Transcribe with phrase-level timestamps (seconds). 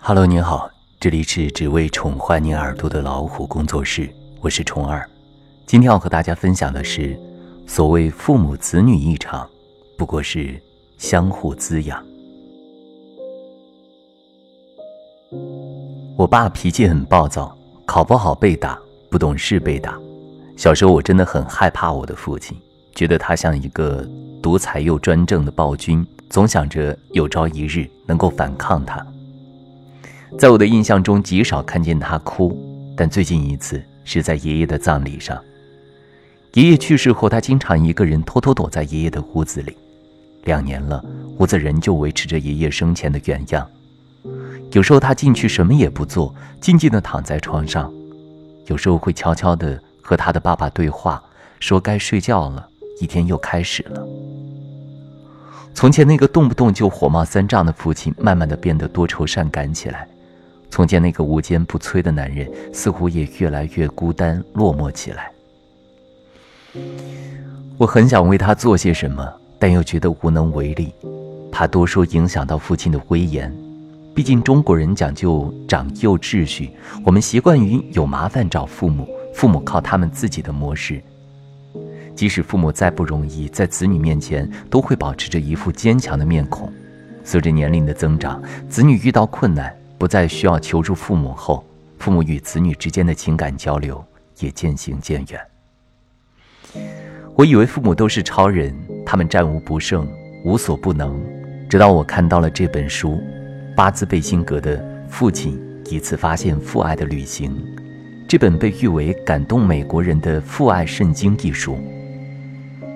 [0.00, 4.08] Hello，您好，这里是只为宠坏你耳朵的老虎工作室，
[4.40, 5.06] 我是虫儿。
[5.66, 7.18] 今天要和大家分享的是，
[7.66, 9.46] 所谓父母子女一场，
[9.98, 10.58] 不过是
[10.96, 12.02] 相互滋养。
[16.16, 17.54] 我爸脾气很暴躁，
[17.84, 18.78] 考不好被打，
[19.10, 19.98] 不懂事被打。
[20.56, 22.56] 小时候我真的很害怕我的父亲，
[22.94, 24.08] 觉得他像一个
[24.40, 29.04] 独裁又专政的暴君，总想着有朝一日能够反抗他。
[30.36, 32.56] 在我的印象中，极少看见他哭，
[32.96, 35.40] 但最近一次是在爷爷的葬礼上。
[36.54, 39.76] 爷爷去世后，他经常一个人偷偷躲在爷爷的屋子里，
[40.44, 41.02] 两年了，
[41.38, 43.66] 屋子仍旧维持着爷爷生前的原样。
[44.72, 47.90] 有时候他进去什么也不做，静静地躺在床上；
[48.66, 49.80] 有时候会悄悄地。
[50.00, 51.22] 和他的爸爸对话，
[51.60, 52.66] 说该睡觉了，
[52.98, 54.02] 一天又开始了。
[55.74, 60.08] 从前那个动不动就火冒三丈的父亲，慢慢的变得多愁善感起来；
[60.70, 65.30] 从前那个无坚不摧的男人，似乎也越来越孤单落寞起来。
[67.76, 70.92] 我很想为他做些什么，但又觉得无能为力，
[71.50, 73.52] 怕多说影响到父亲的威严。
[74.14, 76.70] 毕竟中国人讲究长幼秩序，
[77.04, 79.08] 我们习惯于有麻烦找父母。
[79.34, 81.00] 父母靠他们自己的模式，
[82.16, 86.72] 即使父母再不容易，在子女面前都会保持着一副坚强的面孔。
[87.22, 91.64] 随着年龄的增长，子女遇到困难不再需要求助父母后，
[91.98, 94.02] 父母与子女之间的情感交流
[94.38, 95.40] 也渐行渐远。
[97.34, 98.74] 我以为父母都是超人，
[99.04, 100.08] 他们战无不胜，
[100.44, 101.20] 无所不能。
[101.68, 103.20] 直到我看到了这本书，
[103.76, 107.52] 巴兹贝辛格的《父亲一次发现父爱的旅行》。
[108.28, 111.78] 这本被誉为感动美国人的父爱圣经一书，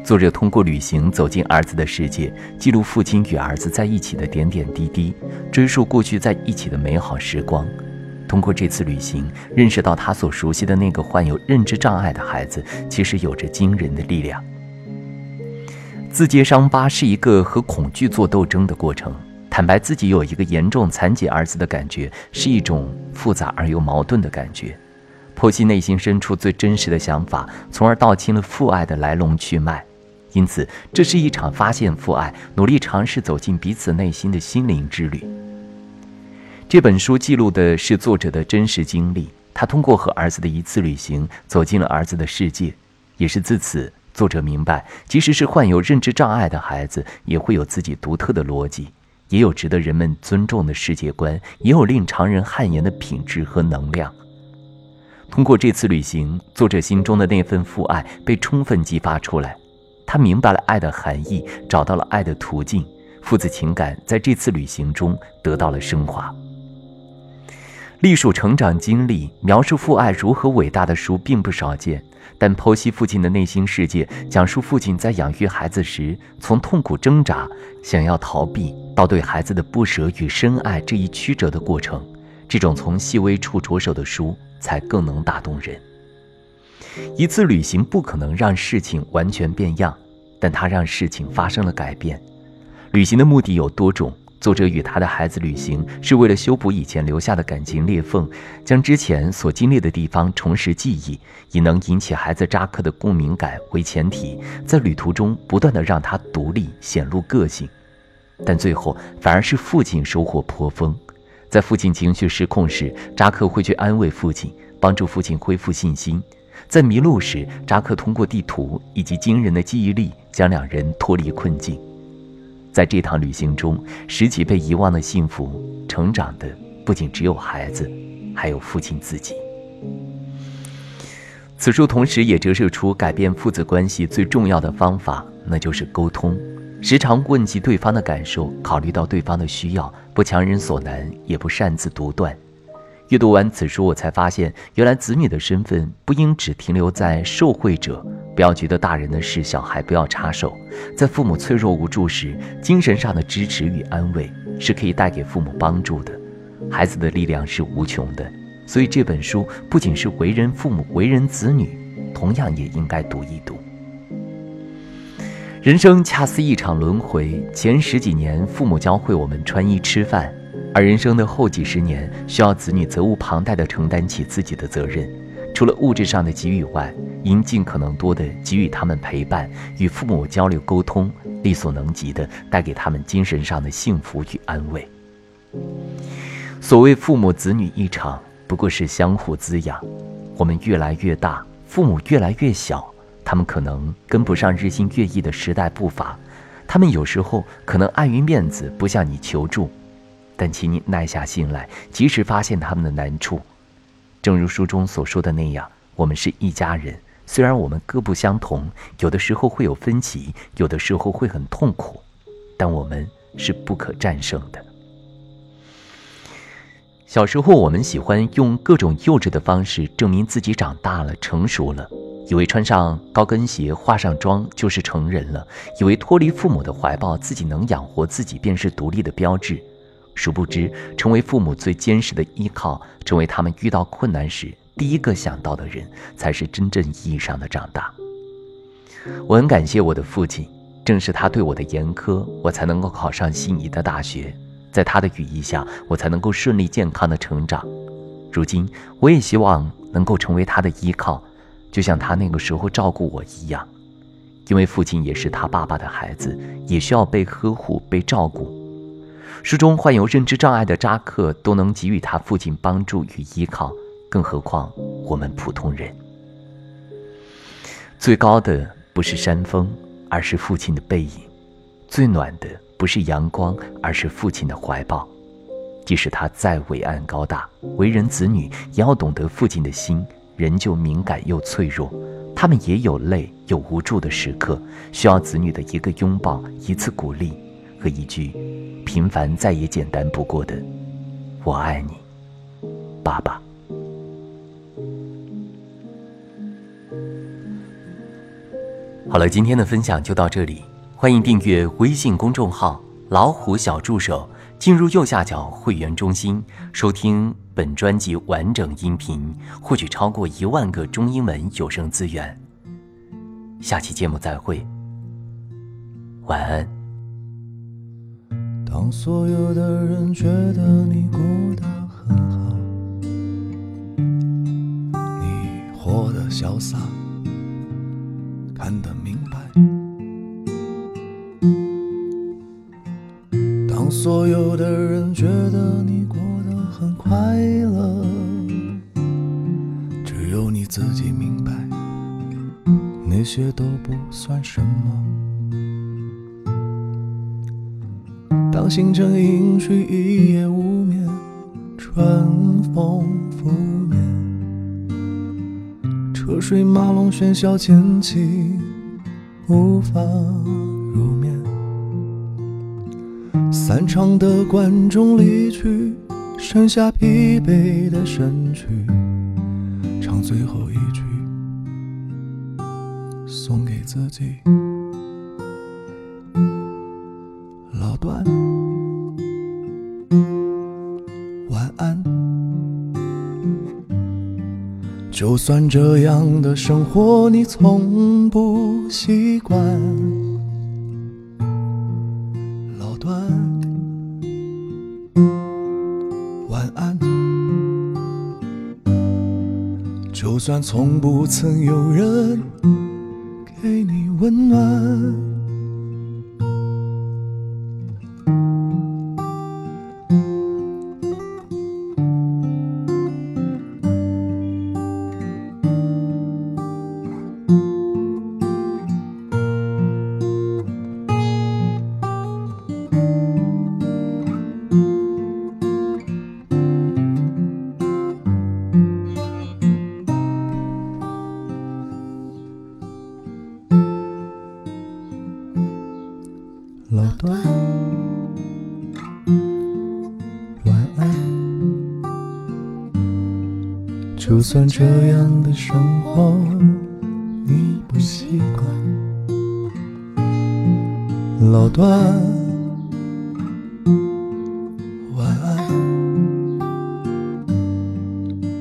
[0.05, 5.15] 作者通过旅行走进儿子的世界，记录父亲与儿子在一起的点点滴滴，
[5.51, 7.65] 追溯过去在一起的美好时光。
[8.27, 14.43] 通过这次旅行，认识到他所熟悉的那个患有认知障碍的孩子，其实有着惊人的力量。
[16.11, 19.15] 自揭伤疤是一个和恐惧做斗争的过程，
[19.49, 24.77] 坦白自己有一个严重残疾儿子的感觉，是一种复杂而又矛盾的感觉。
[25.39, 29.85] 剖析内心深处最真实的想法，从而道清了父爱的来龙去脉。
[30.33, 35.25] 因此，这是一场发现父爱、努力尝试走进彼此内心的心灵之旅。
[36.69, 42.73] 这本书记录的是作者的真实经历，他通过和儿子的一次旅行，走进了儿子的世界。
[43.19, 48.89] 也是自此，作者明白，即使是患有认知障碍的孩子，也会有自己独特的逻辑，
[49.29, 54.13] 也有值得人们尊重的世界观，也有令常人汗颜的品质和能量。
[55.31, 59.55] 通过这次旅行，作者心中的那份父爱被充分激发出来，
[60.07, 62.87] 他明白了爱的含义，找到了爱的途径，
[63.23, 66.35] 父子情感在这次旅行中得到了升华。
[68.01, 72.03] 隶属成长经历、描述父爱如何伟大的书并不少见，
[72.39, 77.49] 但剖析父亲的内心世界，讲述父亲在养育孩子时从痛苦挣扎、
[77.83, 82.05] 想要逃避到对孩子的不舍与深爱这一曲折的过程，
[82.49, 84.37] 这种从细微处着手的书。
[84.63, 85.77] 才更能打动人。
[87.17, 89.97] 一次旅行不可能让事情完全变样，
[90.39, 92.21] 但它让事情发生了改变。
[92.93, 98.29] 旅行的目的有多种，作者与他的孩子旅行是为了修补以前留下的感情裂缝，
[98.65, 101.19] 将之前所经历的地方重拾记忆，
[101.53, 107.69] 以能引起孩子扎克的共鸣感为前提，在旅途中不断的让他独立显露个性。
[108.45, 110.95] 但最后反而是父亲收获颇丰。
[111.49, 116.21] 在父亲情绪失控时，扎克会去安慰父亲，帮助父亲恢复信心；
[116.73, 121.79] 在迷路时，扎克通过地图以及惊人的记忆力，将两人脱离困境。
[122.73, 123.79] 在这趟旅行中，
[124.09, 126.49] 拾起被遗忘的幸福，成长的
[126.83, 127.93] 不仅只有孩子，
[128.35, 129.35] 还有父亲自己。
[131.59, 136.35] 此书同时也折射出改变父子关系最重要的方法，那就是沟通。
[136.81, 142.35] 时常问及对方的感受，考虑到对方的需要，不强人所难，也不擅自独断。
[143.13, 148.03] 阅读完此书，我才发现，原来子女的身份不应只停留在受惠者。
[148.35, 150.57] 不要觉得大人的事，小孩不要插手。
[150.97, 156.19] 在父母脆弱无助时，精神上的支持与安慰是可以带给父母帮助的。
[156.71, 158.27] 孩子的力量是无穷的，
[158.67, 161.69] 所以这本书不仅是为人父母、为人子女，
[162.15, 163.59] 同样也应该读一读。
[165.61, 170.35] 人生恰似一场轮回，前十几年父母教会我们穿衣吃饭，
[170.75, 175.09] 而人生的后几十年需要子女责无旁贷地承担起自己的责任。
[175.55, 176.93] 除了物质上的给予外，
[177.25, 184.89] 应尽可能多地给予他们陪伴，与父母交流沟通，力所能及的带给他们精神上的幸福与安慰。
[186.59, 189.79] 所谓父母子女一场，不过是相互滋养。
[190.39, 192.91] 我们越来越大，父母越来越小，
[193.23, 196.19] 他们可能跟不上日新月异的时代步伐，
[196.67, 199.69] 他们有时候可能碍于面子不向你求助，
[200.37, 203.41] 但请你耐下心来，及时发现他们的难处。
[204.21, 208.71] 正如书中所说的那样，我们是一家人，虽然我们各不相同，
[209.01, 212.01] 有的时候会有分歧，有的时候会很痛苦，
[212.57, 214.65] 但我们是不可战胜的。
[217.07, 221.87] 小时候，我们喜欢用各种幼稚的方式证明自己长大了、成熟了，
[222.27, 225.47] 以为穿上高跟鞋、化上妆就是成人了，
[225.79, 229.63] 以为脱离父母的怀抱，自己能养活自己便是独立的标志。
[230.15, 237.93] 殊不知，成为父母最坚实的依靠，成为他们遇到困难时第一个想到的人，才是真正意义上的长大。
[239.27, 240.49] 我很感谢我的父亲，
[240.85, 244.35] 正是他对我的严苛，我才能够考上心仪的大学。
[244.71, 247.67] 在他的羽翼下，我才能够顺利健康的成长。
[248.31, 248.69] 如今，
[249.01, 251.23] 我也希望能够成为他的依靠，
[251.71, 253.67] 就像他那个时候照顾我一样。
[254.49, 258.62] 因为父亲也是他爸爸的孩子，也需要被呵护、被照顾。
[259.43, 263.73] 书中患有认知障碍的扎克都能给予他父亲帮助与依靠，
[264.09, 264.73] 更何况
[265.05, 265.95] 我们普通人？
[267.99, 269.71] 最高的不是山峰，
[270.09, 271.11] 而是父亲的背影；
[271.89, 272.49] 最暖的。
[272.79, 275.09] 不是阳光，而是父亲的怀抱。
[275.87, 281.93] 即使他再伟岸高大，为人子女也要懂得父亲的心，仍旧敏感又脆弱。
[282.35, 287.33] 他们也有累有无助的时刻，需要子女的一个拥抱、一次鼓励
[287.83, 288.31] 和一句
[288.87, 290.55] 平凡再也简单不过的
[291.43, 291.95] “我爱你，
[293.03, 293.43] 爸爸”。
[299.11, 300.63] 好了，今天的分享就到这里。
[300.95, 302.81] 欢迎订阅微信公众号
[303.11, 304.29] “老虎小助手”，
[304.61, 306.41] 进入右下角会员中心，
[306.73, 312.41] 收听本专辑完整音频，获取超过一万个中英文有声资源。
[313.61, 314.65] 下期节目再会，
[316.27, 316.82] 晚安。
[318.93, 321.19] 所有的人觉得你过
[321.57, 322.55] 得很好，
[324.93, 326.79] 你活得潇洒，
[328.55, 329.51] 看得明白。
[333.67, 336.19] 当所有的人觉得你过
[336.49, 338.05] 得很快乐，
[340.05, 341.51] 只有你自己明白，
[343.07, 345.32] 那些都不算什么。
[348.53, 351.09] 当星辰隐去，一夜无眠，
[351.79, 353.51] 春风拂
[353.89, 353.99] 面，
[356.13, 358.59] 车水马龙喧嚣渐起，
[359.49, 360.03] 无法
[360.95, 361.33] 入眠。
[363.51, 365.95] 散场的观众离去，
[366.37, 368.67] 剩下疲惫的身躯，
[369.99, 371.03] 唱最后一句，
[373.27, 374.35] 送给自己。
[377.81, 378.23] 老段，
[385.23, 389.57] 就算这样的生活你从不习惯。
[392.77, 393.15] 老段，
[396.49, 396.99] 晚安
[400.13, 402.43] 就算从不曾有人
[403.63, 405.32] 给你温暖。
[437.25, 437.41] 段，
[440.65, 441.09] 晚安。
[444.17, 446.37] 就算这样的生活
[447.47, 448.67] 你不习惯，
[451.53, 451.89] 老段，
[455.15, 455.71] 晚安。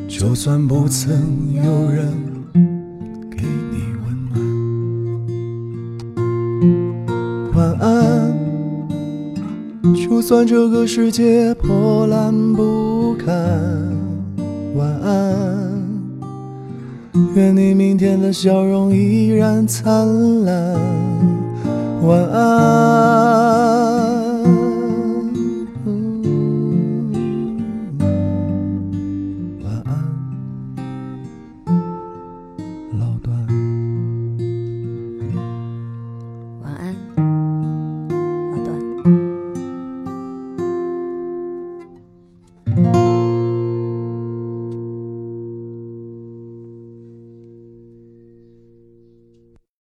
[0.07, 2.13] 就算不曾有人
[10.21, 13.27] 就算这个世界破烂不堪，
[14.75, 15.81] 晚安。
[17.33, 20.79] 愿你明天的笑容依然灿烂，
[22.03, 23.90] 晚安。